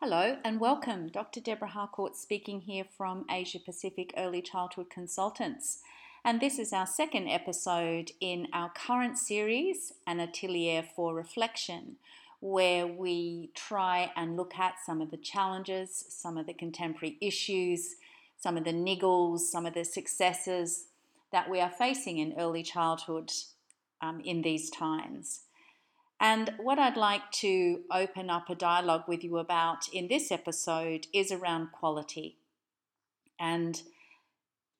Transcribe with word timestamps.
Hello 0.00 0.36
and 0.44 0.60
welcome. 0.60 1.08
Dr. 1.08 1.40
Deborah 1.40 1.66
Harcourt 1.66 2.14
speaking 2.14 2.60
here 2.60 2.84
from 2.84 3.24
Asia 3.28 3.58
Pacific 3.58 4.14
Early 4.16 4.40
Childhood 4.40 4.90
Consultants. 4.90 5.80
And 6.24 6.40
this 6.40 6.60
is 6.60 6.72
our 6.72 6.86
second 6.86 7.26
episode 7.26 8.12
in 8.20 8.46
our 8.52 8.70
current 8.70 9.18
series, 9.18 9.92
An 10.06 10.20
Atelier 10.20 10.84
for 10.94 11.16
Reflection, 11.16 11.96
where 12.38 12.86
we 12.86 13.50
try 13.56 14.12
and 14.14 14.36
look 14.36 14.54
at 14.56 14.76
some 14.86 15.00
of 15.00 15.10
the 15.10 15.16
challenges, 15.16 16.04
some 16.08 16.38
of 16.38 16.46
the 16.46 16.54
contemporary 16.54 17.18
issues, 17.20 17.96
some 18.36 18.56
of 18.56 18.62
the 18.62 18.72
niggles, 18.72 19.40
some 19.40 19.66
of 19.66 19.74
the 19.74 19.84
successes 19.84 20.86
that 21.32 21.50
we 21.50 21.58
are 21.58 21.72
facing 21.76 22.18
in 22.18 22.38
early 22.38 22.62
childhood 22.62 23.32
um, 24.00 24.20
in 24.20 24.42
these 24.42 24.70
times. 24.70 25.40
And 26.20 26.52
what 26.58 26.78
I'd 26.78 26.96
like 26.96 27.30
to 27.32 27.82
open 27.92 28.28
up 28.28 28.50
a 28.50 28.54
dialogue 28.54 29.04
with 29.06 29.22
you 29.22 29.38
about 29.38 29.88
in 29.92 30.08
this 30.08 30.32
episode 30.32 31.06
is 31.12 31.30
around 31.30 31.70
quality. 31.70 32.38
And 33.38 33.80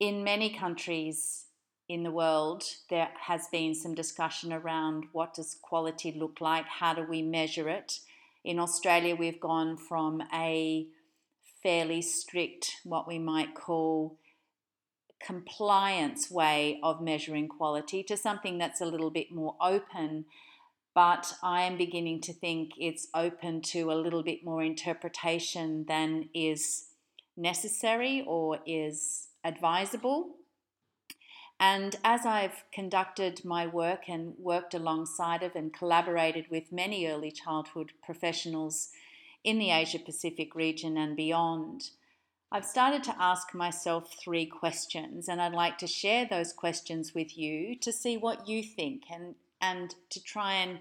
in 0.01 0.25
many 0.25 0.51
countries 0.51 1.45
in 1.89 2.03
the 2.03 2.11
world, 2.11 2.65
there 2.91 3.11
has 3.27 3.47
been 3.49 3.75
some 3.75 3.95
discussion 3.95 4.53
around 4.53 5.05
what 5.13 5.35
does 5.35 5.57
quality 5.63 6.13
look 6.13 6.41
like? 6.41 6.67
How 6.67 6.93
do 6.93 7.03
we 7.03 7.23
measure 7.23 7.69
it? 7.69 8.01
In 8.45 8.59
Australia, 8.59 9.15
we've 9.15 9.41
gone 9.41 9.77
from 9.77 10.23
a 10.33 10.87
fairly 11.63 12.03
strict, 12.03 12.77
what 12.85 13.07
we 13.09 13.19
might 13.19 13.55
call 13.55 14.19
compliance 15.25 16.31
way 16.31 16.79
of 16.83 17.01
measuring 17.01 17.49
quality 17.49 18.03
to 18.05 18.17
something 18.17 18.59
that's 18.59 18.81
a 18.81 18.87
little 18.87 19.11
bit 19.11 19.33
more 19.33 19.57
open. 19.61 20.25
But 20.99 21.35
I 21.45 21.63
am 21.63 21.77
beginning 21.77 22.23
to 22.23 22.33
think 22.33 22.73
it's 22.77 23.07
open 23.15 23.63
to 23.71 23.93
a 23.93 23.95
little 23.95 24.25
bit 24.25 24.45
more 24.45 24.65
interpretation 24.65 25.85
than 25.87 26.29
is 26.35 26.87
necessary 27.37 28.25
or 28.27 28.59
is 28.67 29.29
advisable. 29.45 30.31
And 31.61 31.95
as 32.03 32.27
I've 32.27 32.65
conducted 32.73 33.45
my 33.45 33.65
work 33.65 34.09
and 34.09 34.35
worked 34.41 34.75
alongside 34.75 35.45
of 35.45 35.55
and 35.55 35.73
collaborated 35.73 36.47
with 36.51 36.73
many 36.73 37.07
early 37.07 37.31
childhood 37.31 37.93
professionals 38.05 38.89
in 39.45 39.61
the 39.61 39.71
Asia 39.71 40.01
Pacific 40.01 40.57
region 40.57 40.97
and 40.97 41.15
beyond, 41.17 41.91
I've 42.51 42.67
started 42.67 43.05
to 43.05 43.23
ask 43.23 43.55
myself 43.55 44.17
three 44.21 44.47
questions, 44.47 45.29
and 45.29 45.41
I'd 45.41 45.53
like 45.53 45.79
to 45.79 45.87
share 45.87 46.27
those 46.27 46.53
questions 46.53 47.15
with 47.15 47.39
you 47.39 47.77
to 47.77 47.93
see 47.93 48.17
what 48.17 48.49
you 48.49 48.65
think 48.65 49.05
and, 49.13 49.37
and 49.61 49.95
to 50.11 50.23
try 50.23 50.55
and, 50.55 50.79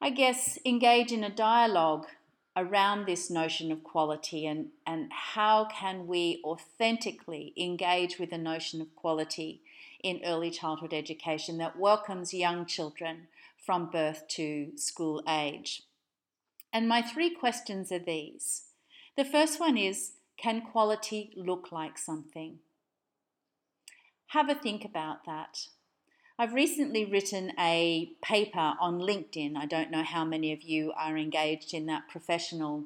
I 0.00 0.10
guess, 0.10 0.58
engage 0.64 1.12
in 1.12 1.24
a 1.24 1.30
dialogue 1.30 2.06
around 2.56 3.06
this 3.06 3.30
notion 3.30 3.70
of 3.70 3.84
quality 3.84 4.46
and, 4.46 4.68
and 4.86 5.10
how 5.12 5.66
can 5.66 6.06
we 6.06 6.40
authentically 6.44 7.52
engage 7.56 8.18
with 8.18 8.30
the 8.30 8.38
notion 8.38 8.80
of 8.80 8.94
quality 8.96 9.60
in 10.02 10.20
early 10.24 10.50
childhood 10.50 10.92
education 10.92 11.58
that 11.58 11.78
welcomes 11.78 12.34
young 12.34 12.66
children 12.66 13.28
from 13.64 13.90
birth 13.90 14.26
to 14.28 14.72
school 14.76 15.22
age. 15.28 15.82
And 16.72 16.88
my 16.88 17.02
three 17.02 17.30
questions 17.30 17.92
are 17.92 17.98
these. 17.98 18.62
The 19.16 19.24
first 19.24 19.60
one 19.60 19.76
is 19.76 20.12
can 20.36 20.62
quality 20.62 21.32
look 21.36 21.70
like 21.70 21.98
something? 21.98 22.60
Have 24.28 24.48
a 24.48 24.54
think 24.54 24.84
about 24.84 25.24
that. 25.26 25.66
I've 26.40 26.54
recently 26.54 27.04
written 27.04 27.52
a 27.58 28.12
paper 28.22 28.72
on 28.80 28.98
LinkedIn. 28.98 29.58
I 29.58 29.66
don't 29.66 29.90
know 29.90 30.02
how 30.02 30.24
many 30.24 30.54
of 30.54 30.62
you 30.62 30.90
are 30.96 31.18
engaged 31.18 31.74
in 31.74 31.84
that 31.84 32.08
professional 32.08 32.84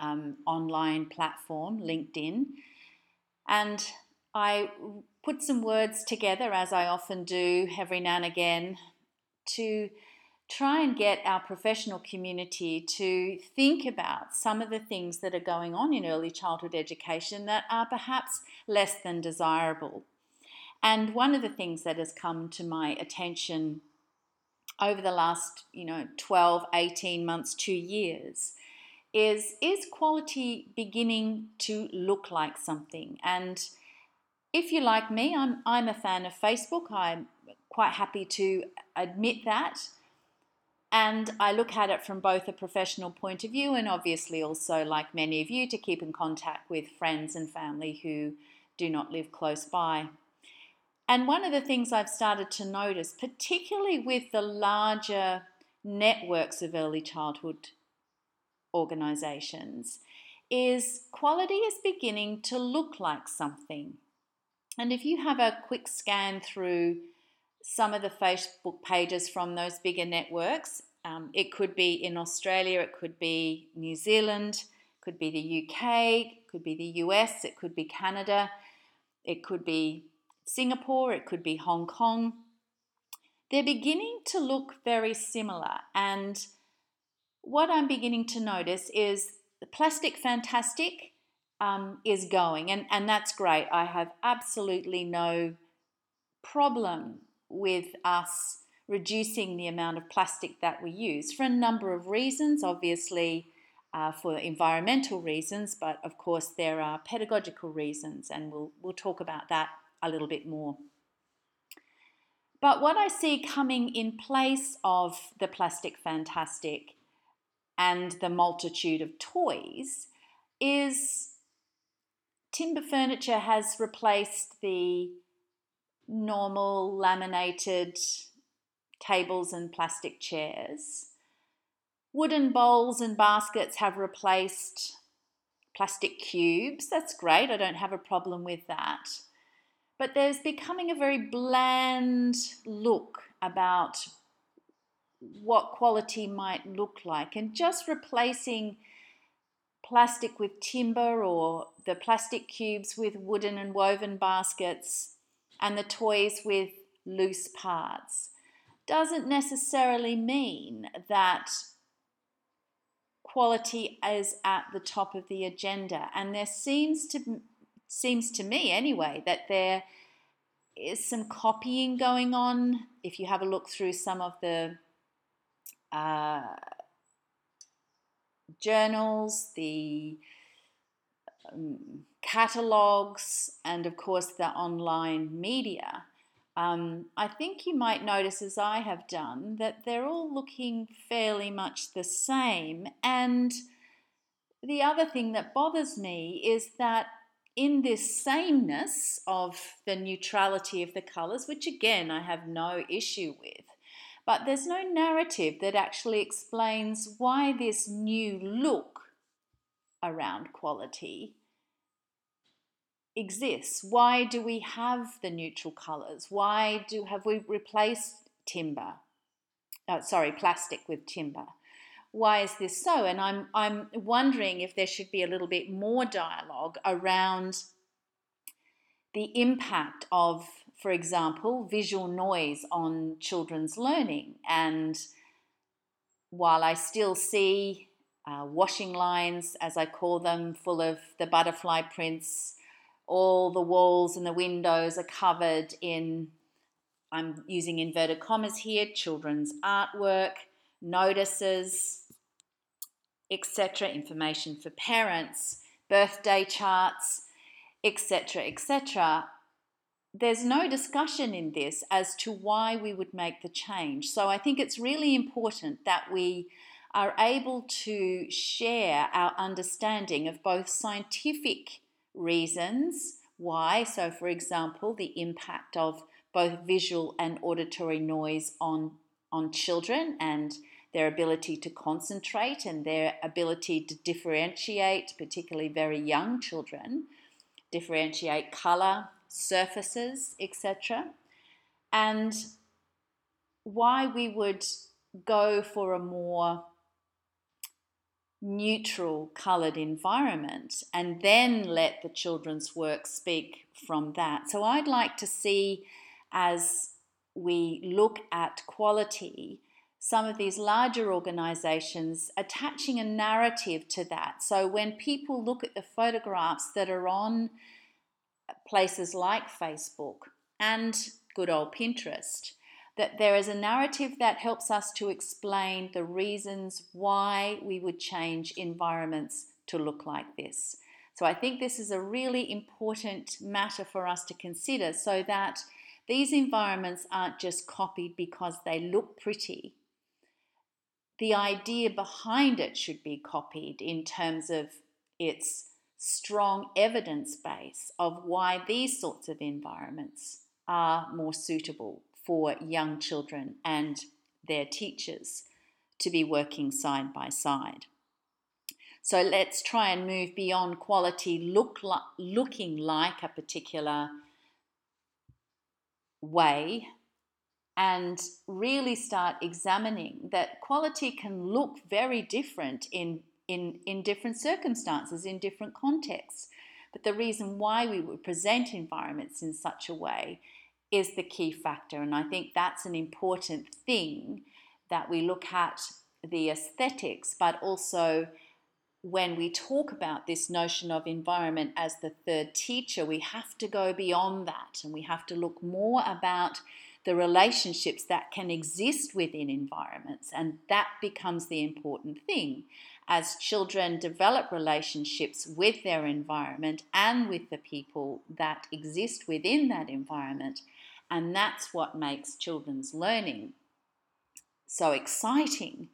um, 0.00 0.36
online 0.46 1.06
platform, 1.06 1.80
LinkedIn. 1.80 2.44
And 3.48 3.84
I 4.32 4.70
put 5.24 5.42
some 5.42 5.60
words 5.60 6.04
together, 6.04 6.52
as 6.52 6.72
I 6.72 6.86
often 6.86 7.24
do 7.24 7.66
every 7.76 7.98
now 7.98 8.14
and 8.14 8.24
again, 8.24 8.76
to 9.56 9.90
try 10.48 10.82
and 10.82 10.96
get 10.96 11.18
our 11.24 11.40
professional 11.40 11.98
community 11.98 12.80
to 12.80 13.38
think 13.56 13.84
about 13.84 14.36
some 14.36 14.62
of 14.62 14.70
the 14.70 14.78
things 14.78 15.18
that 15.18 15.34
are 15.34 15.40
going 15.40 15.74
on 15.74 15.92
in 15.92 16.06
early 16.06 16.30
childhood 16.30 16.76
education 16.76 17.46
that 17.46 17.64
are 17.72 17.86
perhaps 17.86 18.42
less 18.68 19.02
than 19.02 19.20
desirable. 19.20 20.04
And 20.82 21.14
one 21.14 21.34
of 21.34 21.42
the 21.42 21.48
things 21.48 21.82
that 21.82 21.98
has 21.98 22.12
come 22.12 22.48
to 22.50 22.64
my 22.64 22.96
attention 23.00 23.80
over 24.80 25.00
the 25.00 25.12
last, 25.12 25.64
you 25.72 25.84
know, 25.84 26.06
12, 26.18 26.64
18 26.74 27.24
months, 27.24 27.54
2 27.54 27.72
years 27.72 28.52
is 29.12 29.54
is 29.62 29.86
quality 29.90 30.68
beginning 30.76 31.48
to 31.58 31.88
look 31.92 32.30
like 32.30 32.58
something? 32.58 33.18
And 33.24 33.66
if 34.52 34.70
you're 34.70 34.82
like 34.82 35.10
me, 35.10 35.34
I'm 35.34 35.62
I'm 35.64 35.88
a 35.88 35.94
fan 35.94 36.26
of 36.26 36.32
Facebook. 36.34 36.90
I'm 36.90 37.26
quite 37.70 37.92
happy 37.92 38.24
to 38.24 38.64
admit 38.94 39.44
that. 39.44 39.88
And 40.92 41.32
I 41.40 41.52
look 41.52 41.76
at 41.76 41.90
it 41.90 42.04
from 42.06 42.20
both 42.20 42.46
a 42.46 42.52
professional 42.52 43.10
point 43.10 43.42
of 43.44 43.50
view 43.50 43.74
and 43.74 43.88
obviously 43.88 44.42
also, 44.42 44.84
like 44.84 45.14
many 45.14 45.42
of 45.42 45.50
you, 45.50 45.68
to 45.68 45.76
keep 45.76 46.02
in 46.02 46.12
contact 46.12 46.70
with 46.70 46.86
friends 46.98 47.34
and 47.34 47.50
family 47.50 48.00
who 48.02 48.34
do 48.78 48.88
not 48.88 49.10
live 49.10 49.32
close 49.32 49.64
by. 49.64 50.08
And 51.08 51.28
one 51.28 51.44
of 51.44 51.52
the 51.52 51.60
things 51.60 51.92
I've 51.92 52.08
started 52.08 52.50
to 52.52 52.64
notice, 52.64 53.12
particularly 53.12 54.00
with 54.00 54.32
the 54.32 54.42
larger 54.42 55.42
networks 55.84 56.62
of 56.62 56.74
early 56.74 57.00
childhood 57.00 57.68
organisations, 58.74 60.00
is 60.50 61.02
quality 61.12 61.54
is 61.54 61.74
beginning 61.82 62.40
to 62.42 62.58
look 62.58 62.98
like 62.98 63.28
something. 63.28 63.94
And 64.78 64.92
if 64.92 65.04
you 65.04 65.22
have 65.22 65.38
a 65.38 65.58
quick 65.66 65.88
scan 65.88 66.40
through 66.40 66.98
some 67.68 67.92
of 67.92 68.00
the 68.00 68.08
Facebook 68.08 68.80
pages 68.84 69.28
from 69.28 69.56
those 69.56 69.80
bigger 69.80 70.04
networks. 70.04 70.82
Um, 71.04 71.30
it 71.34 71.50
could 71.52 71.74
be 71.74 71.94
in 71.94 72.16
Australia, 72.16 72.80
it 72.80 72.92
could 72.98 73.18
be 73.18 73.68
New 73.74 73.96
Zealand, 73.96 74.62
could 75.00 75.18
be 75.18 75.30
the 75.30 75.66
UK, 75.66 76.48
could 76.50 76.62
be 76.62 76.76
the 76.76 77.00
US, 77.02 77.44
it 77.44 77.56
could 77.56 77.74
be 77.74 77.84
Canada, 77.84 78.48
it 79.24 79.42
could 79.42 79.64
be 79.64 80.04
Singapore, 80.46 81.12
it 81.12 81.26
could 81.26 81.42
be 81.42 81.56
Hong 81.56 81.86
Kong. 81.86 82.32
They're 83.50 83.64
beginning 83.64 84.20
to 84.26 84.38
look 84.38 84.74
very 84.84 85.14
similar. 85.14 85.80
And 85.94 86.38
what 87.42 87.70
I'm 87.70 87.88
beginning 87.88 88.26
to 88.28 88.40
notice 88.40 88.90
is 88.94 89.32
the 89.60 89.66
plastic 89.66 90.16
fantastic 90.16 91.12
um, 91.60 91.98
is 92.04 92.26
going, 92.30 92.70
and, 92.70 92.86
and 92.90 93.08
that's 93.08 93.34
great. 93.34 93.66
I 93.72 93.84
have 93.84 94.12
absolutely 94.22 95.04
no 95.04 95.54
problem 96.42 97.20
with 97.48 97.86
us 98.04 98.58
reducing 98.88 99.56
the 99.56 99.66
amount 99.66 99.96
of 99.96 100.08
plastic 100.08 100.60
that 100.60 100.82
we 100.82 100.90
use 100.90 101.32
for 101.32 101.44
a 101.44 101.48
number 101.48 101.92
of 101.92 102.06
reasons. 102.06 102.62
Obviously, 102.62 103.48
uh, 103.94 104.12
for 104.12 104.38
environmental 104.38 105.22
reasons, 105.22 105.74
but 105.74 105.98
of 106.04 106.18
course 106.18 106.52
there 106.56 106.80
are 106.80 107.00
pedagogical 107.04 107.72
reasons, 107.72 108.28
and 108.30 108.52
we'll 108.52 108.72
we'll 108.82 108.92
talk 108.92 109.20
about 109.20 109.48
that 109.48 109.70
a 110.02 110.08
little 110.08 110.28
bit 110.28 110.46
more. 110.46 110.76
But 112.60 112.80
what 112.80 112.96
I 112.96 113.08
see 113.08 113.42
coming 113.42 113.94
in 113.94 114.16
place 114.16 114.78
of 114.82 115.18
the 115.38 115.48
plastic 115.48 115.98
fantastic 115.98 116.94
and 117.78 118.12
the 118.12 118.30
multitude 118.30 119.02
of 119.02 119.18
toys 119.18 120.08
is 120.60 121.32
timber 122.50 122.80
furniture 122.80 123.38
has 123.38 123.76
replaced 123.78 124.60
the 124.62 125.10
normal 126.08 126.96
laminated 126.96 127.98
tables 129.00 129.52
and 129.52 129.72
plastic 129.72 130.20
chairs. 130.20 131.08
Wooden 132.12 132.50
bowls 132.50 133.02
and 133.02 133.16
baskets 133.16 133.76
have 133.76 133.98
replaced 133.98 134.96
plastic 135.76 136.18
cubes. 136.18 136.88
That's 136.88 137.14
great, 137.14 137.50
I 137.50 137.58
don't 137.58 137.74
have 137.74 137.92
a 137.92 137.98
problem 137.98 138.42
with 138.42 138.66
that. 138.68 139.04
But 139.98 140.14
there's 140.14 140.38
becoming 140.38 140.90
a 140.90 140.94
very 140.94 141.18
bland 141.18 142.36
look 142.66 143.22
about 143.40 143.96
what 145.20 145.72
quality 145.72 146.26
might 146.26 146.66
look 146.66 147.00
like, 147.04 147.36
and 147.36 147.54
just 147.54 147.88
replacing 147.88 148.76
plastic 149.84 150.38
with 150.38 150.60
timber 150.60 151.22
or 151.22 151.66
the 151.86 151.94
plastic 151.94 152.48
cubes 152.48 152.96
with 152.98 153.14
wooden 153.16 153.56
and 153.56 153.72
woven 153.72 154.16
baskets 154.16 155.14
and 155.60 155.78
the 155.78 155.84
toys 155.84 156.40
with 156.44 156.70
loose 157.06 157.48
parts 157.48 158.30
doesn't 158.86 159.26
necessarily 159.26 160.16
mean 160.16 160.88
that 161.08 161.50
quality 163.22 163.98
is 164.08 164.36
at 164.44 164.64
the 164.72 164.80
top 164.80 165.14
of 165.14 165.24
the 165.28 165.44
agenda. 165.44 166.08
And 166.14 166.34
there 166.34 166.46
seems 166.46 167.06
to 167.08 167.40
seems 167.88 168.30
to 168.32 168.42
me 168.42 168.70
anyway 168.72 169.22
that 169.26 169.48
there 169.48 169.82
is 170.76 171.08
some 171.08 171.28
copying 171.28 171.96
going 171.96 172.34
on 172.34 172.80
if 173.02 173.18
you 173.18 173.26
have 173.26 173.42
a 173.42 173.46
look 173.46 173.68
through 173.68 173.92
some 173.92 174.20
of 174.20 174.34
the 174.42 174.76
uh, 175.92 176.42
journals, 178.60 179.50
the 179.56 180.18
um, 181.52 181.78
catalogs, 182.22 183.52
and 183.64 183.86
of 183.86 183.96
course 183.96 184.26
the 184.26 184.48
online 184.48 185.40
media, 185.40 186.04
um, 186.56 187.06
I 187.16 187.28
think 187.28 187.66
you 187.66 187.76
might 187.76 188.02
notice, 188.02 188.40
as 188.40 188.56
I 188.56 188.78
have 188.78 189.06
done, 189.08 189.56
that 189.58 189.84
they're 189.84 190.06
all 190.06 190.32
looking 190.32 190.88
fairly 191.08 191.50
much 191.50 191.92
the 191.92 192.04
same. 192.04 192.88
And 193.02 193.52
the 194.62 194.82
other 194.82 195.04
thing 195.04 195.32
that 195.32 195.52
bothers 195.52 195.98
me 195.98 196.42
is 196.46 196.70
that 196.78 197.08
in 197.56 197.80
this 197.82 198.22
sameness 198.22 199.20
of 199.26 199.58
the 199.86 199.96
neutrality 199.96 200.82
of 200.82 200.92
the 200.92 201.00
colours, 201.00 201.46
which 201.48 201.66
again 201.66 202.10
I 202.10 202.20
have 202.20 202.46
no 202.46 202.84
issue 202.88 203.34
with, 203.40 203.64
but 204.26 204.42
there's 204.44 204.66
no 204.66 204.82
narrative 204.82 205.54
that 205.62 205.74
actually 205.74 206.20
explains 206.20 207.14
why 207.18 207.56
this 207.56 207.88
new 207.88 208.38
look 208.38 209.00
around 210.02 210.52
quality 210.52 211.34
exists. 213.16 213.82
Why 213.82 214.24
do 214.24 214.42
we 214.42 214.58
have 214.60 215.06
the 215.22 215.30
neutral 215.30 215.72
colours? 215.72 216.26
Why 216.28 216.84
do 216.88 217.06
have 217.06 217.24
we 217.24 217.42
replaced 217.48 218.28
timber? 218.44 218.94
Oh, 219.88 220.00
sorry, 220.00 220.32
plastic 220.32 220.80
with 220.88 221.06
timber. 221.06 221.46
Why 222.12 222.40
is 222.40 222.54
this 222.58 222.82
so? 222.82 223.04
And 223.04 223.20
I'm 223.20 223.48
I'm 223.54 223.88
wondering 223.94 224.60
if 224.60 224.74
there 224.74 224.86
should 224.86 225.10
be 225.10 225.22
a 225.22 225.26
little 225.26 225.46
bit 225.46 225.70
more 225.70 226.04
dialogue 226.04 226.78
around 226.84 227.62
the 229.14 229.30
impact 229.34 230.06
of, 230.12 230.46
for 230.80 230.90
example, 230.90 231.66
visual 231.70 232.08
noise 232.08 232.64
on 232.70 233.16
children's 233.18 233.78
learning. 233.78 234.34
And 234.48 234.98
while 236.30 236.62
I 236.62 236.74
still 236.74 237.14
see 237.14 237.88
uh, 238.26 238.44
washing 238.44 238.92
lines, 238.92 239.56
as 239.60 239.76
I 239.76 239.86
call 239.86 240.20
them, 240.20 240.54
full 240.54 240.80
of 240.82 240.98
the 241.18 241.26
butterfly 241.26 241.82
prints 241.82 242.56
all 243.06 243.52
the 243.52 243.60
walls 243.60 244.16
and 244.16 244.26
the 244.26 244.32
windows 244.32 244.98
are 244.98 245.04
covered 245.04 245.74
in, 245.80 246.28
I'm 247.12 247.44
using 247.46 247.78
inverted 247.78 248.20
commas 248.20 248.58
here, 248.58 248.86
children's 248.94 249.52
artwork, 249.64 250.32
notices, 250.80 252.02
etc., 253.30 253.88
information 253.88 254.56
for 254.60 254.70
parents, 254.70 255.60
birthday 255.88 256.44
charts, 256.44 257.22
etc., 257.82 258.42
etc. 258.42 259.28
There's 260.14 260.44
no 260.44 260.68
discussion 260.68 261.34
in 261.34 261.52
this 261.52 261.84
as 261.90 262.14
to 262.16 262.32
why 262.32 262.76
we 262.76 262.94
would 262.94 263.12
make 263.12 263.42
the 263.42 263.48
change. 263.48 264.06
So 264.06 264.28
I 264.28 264.38
think 264.38 264.58
it's 264.58 264.78
really 264.78 265.14
important 265.14 265.84
that 265.84 266.06
we 266.12 266.48
are 266.94 267.14
able 267.18 267.66
to 267.68 268.30
share 268.30 269.08
our 269.12 269.34
understanding 269.36 270.26
of 270.26 270.42
both 270.42 270.68
scientific 270.68 271.80
reasons 272.14 273.18
why. 273.36 273.84
So, 273.84 274.10
for 274.10 274.28
example, 274.28 274.94
the 274.94 275.12
impact 275.20 275.76
of 275.76 276.02
both 276.32 276.60
visual 276.66 277.14
and 277.18 277.38
auditory 277.42 277.98
noise 277.98 278.52
on, 278.60 278.92
on 279.36 279.52
children 279.52 280.16
and 280.18 280.56
their 280.94 281.06
ability 281.06 281.56
to 281.58 281.68
concentrate 281.68 282.64
and 282.64 282.84
their 282.84 283.14
ability 283.22 283.82
to 283.82 283.94
differentiate, 283.96 285.12
particularly 285.18 285.68
very 285.68 285.98
young 285.98 286.40
children, 286.40 287.04
differentiate 287.70 288.50
color, 288.50 289.08
surfaces, 289.28 290.34
etc. 290.40 291.04
And 291.92 292.34
why 293.64 294.06
we 294.06 294.28
would 294.28 294.64
go 295.26 295.62
for 295.62 295.92
a 295.92 295.98
more 295.98 296.64
neutral 298.40 299.30
coloured 299.34 299.76
environment 299.76 300.82
and 300.94 301.20
then 301.20 301.62
let 301.64 302.02
the 302.02 302.08
children's 302.08 302.74
work 302.74 303.06
speak 303.06 303.66
from 303.86 304.12
that. 304.14 304.48
So 304.48 304.62
I'd 304.62 304.88
like 304.88 305.16
to 305.18 305.26
see 305.26 305.84
as 306.32 306.90
we 307.36 307.80
look 307.84 308.18
at 308.32 308.62
quality, 308.66 309.60
some 309.98 310.24
of 310.24 310.38
these 310.38 310.58
larger 310.58 311.12
organizations 311.12 312.30
attaching 312.36 312.98
a 312.98 313.04
narrative 313.04 313.88
to 313.88 314.04
that. 314.04 314.42
So 314.42 314.66
when 314.66 314.92
people 314.92 315.44
look 315.44 315.64
at 315.64 315.74
the 315.74 315.82
photographs 315.82 316.70
that 316.74 316.88
are 316.88 317.08
on 317.08 317.50
places 318.66 319.14
like 319.14 319.48
Facebook 319.48 320.18
and 320.60 320.96
good 321.34 321.50
old 321.50 321.74
Pinterest, 321.74 322.52
that 322.96 323.18
there 323.18 323.36
is 323.36 323.48
a 323.48 323.54
narrative 323.54 324.12
that 324.18 324.38
helps 324.38 324.70
us 324.70 324.90
to 324.92 325.08
explain 325.08 325.90
the 325.92 326.04
reasons 326.04 326.84
why 326.92 327.58
we 327.62 327.78
would 327.78 328.00
change 328.00 328.52
environments 328.56 329.48
to 329.66 329.78
look 329.78 330.06
like 330.06 330.36
this. 330.36 330.76
So 331.14 331.26
I 331.26 331.34
think 331.34 331.60
this 331.60 331.78
is 331.78 331.90
a 331.90 332.00
really 332.00 332.50
important 332.50 333.38
matter 333.40 333.84
for 333.84 334.06
us 334.06 334.24
to 334.26 334.34
consider 334.34 334.92
so 334.92 335.22
that 335.26 335.60
these 336.08 336.32
environments 336.32 337.06
aren't 337.10 337.38
just 337.38 337.66
copied 337.66 338.16
because 338.16 338.56
they 338.64 338.80
look 338.80 339.20
pretty. 339.20 339.74
The 341.18 341.34
idea 341.34 341.90
behind 341.90 342.60
it 342.60 342.76
should 342.76 343.02
be 343.02 343.16
copied 343.16 343.80
in 343.80 344.04
terms 344.04 344.50
of 344.50 344.66
its 345.18 345.68
strong 345.98 346.68
evidence 346.76 347.36
base 347.36 347.90
of 347.98 348.24
why 348.24 348.62
these 348.66 349.00
sorts 349.00 349.28
of 349.28 349.38
environments 349.40 350.42
are 350.68 351.08
more 351.14 351.32
suitable 351.32 352.02
for 352.24 352.54
young 352.60 352.98
children 353.00 353.54
and 353.64 354.04
their 354.46 354.66
teachers 354.66 355.44
to 355.98 356.10
be 356.10 356.22
working 356.22 356.70
side 356.70 357.12
by 357.14 357.28
side. 357.28 357.86
So 359.00 359.22
let's 359.22 359.62
try 359.62 359.90
and 359.90 360.06
move 360.06 360.34
beyond 360.34 360.80
quality 360.80 361.50
look 361.52 361.78
li- 361.82 361.94
looking 362.18 362.76
like 362.76 363.22
a 363.22 363.28
particular 363.28 364.10
way 366.20 366.86
and 367.76 368.20
really 368.46 368.94
start 368.94 369.36
examining 369.42 370.28
that 370.32 370.60
quality 370.60 371.10
can 371.10 371.46
look 371.46 371.78
very 371.90 372.22
different 372.22 372.86
in, 372.90 373.20
in, 373.48 373.78
in 373.84 374.02
different 374.02 374.38
circumstances, 374.38 375.26
in 375.26 375.38
different 375.38 375.74
contexts. 375.74 376.48
But 376.92 377.04
the 377.04 377.12
reason 377.12 377.58
why 377.58 377.86
we 377.86 378.00
would 378.00 378.24
present 378.24 378.72
environments 378.72 379.42
in 379.42 379.52
such 379.52 379.90
a 379.90 379.94
way 379.94 380.40
is 380.90 381.14
the 381.14 381.22
key 381.22 381.52
factor. 381.52 382.00
And 382.00 382.14
I 382.14 382.22
think 382.22 382.52
that's 382.54 382.86
an 382.86 382.94
important 382.94 383.74
thing 383.74 384.42
that 384.88 385.10
we 385.10 385.20
look 385.20 385.52
at 385.52 385.80
the 386.26 386.48
aesthetics, 386.48 387.36
but 387.38 387.62
also 387.62 388.28
when 389.10 389.36
we 389.36 389.48
talk 389.48 389.92
about 389.92 390.26
this 390.26 390.50
notion 390.50 390.90
of 390.90 391.06
environment 391.06 391.70
as 391.76 391.94
the 392.02 392.10
third 392.26 392.52
teacher, 392.54 393.04
we 393.04 393.20
have 393.20 393.56
to 393.58 393.68
go 393.68 393.92
beyond 393.92 394.48
that 394.48 394.80
and 394.82 394.92
we 394.92 395.02
have 395.02 395.24
to 395.26 395.36
look 395.36 395.62
more 395.62 396.02
about 396.04 396.60
the 397.04 397.14
relationships 397.14 398.02
that 398.02 398.32
can 398.32 398.50
exist 398.50 399.14
within 399.14 399.48
environments. 399.48 400.32
And 400.34 400.58
that 400.68 400.88
becomes 401.00 401.46
the 401.46 401.62
important 401.62 402.18
thing. 402.26 402.64
As 403.06 403.36
children 403.36 404.00
develop 404.00 404.50
relationships 404.50 405.46
with 405.46 405.84
their 405.84 406.04
environment 406.04 406.82
and 406.92 407.28
with 407.28 407.48
the 407.48 407.58
people 407.58 408.22
that 408.36 408.66
exist 408.72 409.28
within 409.28 409.68
that 409.68 409.88
environment, 409.88 410.62
and 411.08 411.32
that's 411.32 411.72
what 411.72 411.94
makes 411.94 412.34
children's 412.34 412.92
learning 412.92 413.52
so 414.66 414.90
exciting 414.90 415.88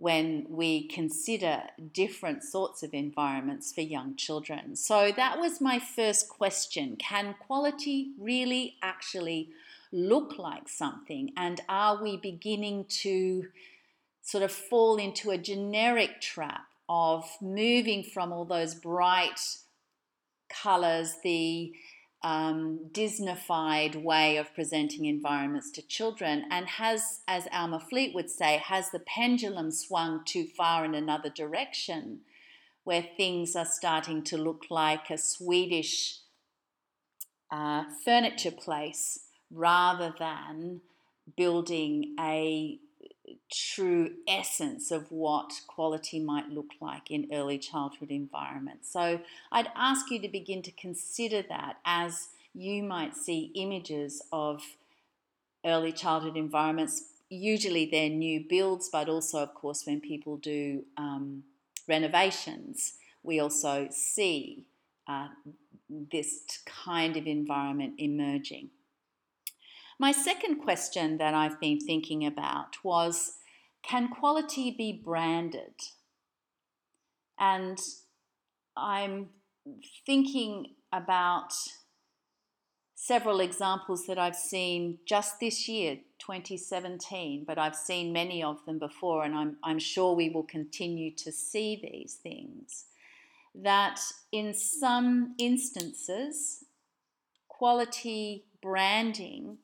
when 0.00 0.46
we 0.48 0.88
consider 0.88 1.60
different 1.92 2.42
sorts 2.42 2.82
of 2.82 2.94
environments 2.94 3.70
for 3.70 3.82
young 3.82 4.16
children. 4.16 4.74
So 4.74 5.12
that 5.14 5.38
was 5.38 5.60
my 5.60 5.78
first 5.78 6.26
question. 6.30 6.96
Can 6.96 7.34
quality 7.38 8.12
really 8.18 8.76
actually 8.82 9.50
look 9.92 10.38
like 10.38 10.70
something? 10.70 11.32
And 11.36 11.60
are 11.68 12.02
we 12.02 12.16
beginning 12.16 12.86
to 13.02 13.48
sort 14.22 14.42
of 14.42 14.50
fall 14.50 14.96
into 14.96 15.30
a 15.30 15.36
generic 15.36 16.22
trap 16.22 16.64
of 16.88 17.28
moving 17.42 18.02
from 18.02 18.32
all 18.32 18.46
those 18.46 18.74
bright 18.74 19.38
colors, 20.48 21.16
the 21.22 21.74
um, 22.22 22.80
Disneyfied 22.92 24.02
way 24.02 24.36
of 24.36 24.54
presenting 24.54 25.06
environments 25.06 25.70
to 25.72 25.82
children, 25.82 26.44
and 26.50 26.68
has, 26.68 27.20
as 27.26 27.48
Alma 27.52 27.80
Fleet 27.80 28.14
would 28.14 28.30
say, 28.30 28.58
has 28.58 28.90
the 28.90 29.00
pendulum 29.00 29.70
swung 29.70 30.22
too 30.24 30.46
far 30.46 30.84
in 30.84 30.94
another 30.94 31.30
direction, 31.30 32.20
where 32.84 33.06
things 33.16 33.56
are 33.56 33.66
starting 33.66 34.22
to 34.24 34.36
look 34.36 34.64
like 34.70 35.10
a 35.10 35.18
Swedish 35.18 36.18
uh, 37.50 37.84
furniture 38.04 38.50
place 38.50 39.20
rather 39.50 40.14
than 40.18 40.80
building 41.36 42.14
a 42.20 42.78
true 43.50 44.12
essence 44.28 44.90
of 44.90 45.10
what 45.10 45.52
quality 45.66 46.20
might 46.20 46.48
look 46.48 46.70
like 46.80 47.10
in 47.10 47.28
early 47.32 47.58
childhood 47.58 48.10
environments. 48.10 48.90
So 48.92 49.20
I'd 49.52 49.70
ask 49.74 50.10
you 50.10 50.20
to 50.20 50.28
begin 50.28 50.62
to 50.62 50.72
consider 50.72 51.42
that 51.48 51.78
as 51.84 52.28
you 52.54 52.82
might 52.82 53.16
see 53.16 53.52
images 53.54 54.22
of 54.32 54.62
early 55.64 55.92
childhood 55.92 56.36
environments. 56.36 57.04
Usually 57.28 57.86
they're 57.86 58.08
new 58.08 58.44
builds, 58.48 58.88
but 58.88 59.08
also, 59.08 59.38
of 59.38 59.54
course, 59.54 59.86
when 59.86 60.00
people 60.00 60.36
do 60.36 60.84
um, 60.96 61.44
renovations, 61.88 62.94
we 63.22 63.38
also 63.38 63.88
see 63.90 64.64
uh, 65.06 65.28
this 65.88 66.60
kind 66.66 67.16
of 67.16 67.26
environment 67.26 67.94
emerging. 67.98 68.70
My 70.00 70.12
second 70.12 70.62
question 70.62 71.18
that 71.18 71.34
I've 71.34 71.60
been 71.60 71.78
thinking 71.78 72.24
about 72.24 72.82
was 72.82 73.34
can 73.82 74.08
quality 74.08 74.70
be 74.70 74.92
branded? 74.92 75.74
And 77.38 77.78
I'm 78.74 79.28
thinking 80.06 80.76
about 80.90 81.52
several 82.94 83.40
examples 83.40 84.06
that 84.06 84.18
I've 84.18 84.36
seen 84.36 85.00
just 85.04 85.38
this 85.38 85.68
year, 85.68 85.96
2017, 86.18 87.44
but 87.46 87.58
I've 87.58 87.76
seen 87.76 88.10
many 88.10 88.42
of 88.42 88.64
them 88.64 88.78
before, 88.78 89.24
and 89.24 89.34
I'm, 89.34 89.58
I'm 89.62 89.78
sure 89.78 90.14
we 90.14 90.30
will 90.30 90.44
continue 90.44 91.14
to 91.16 91.30
see 91.30 91.78
these 91.82 92.14
things. 92.14 92.86
That 93.54 94.00
in 94.32 94.54
some 94.54 95.34
instances, 95.38 96.64
quality 97.48 98.46
branding 98.62 99.58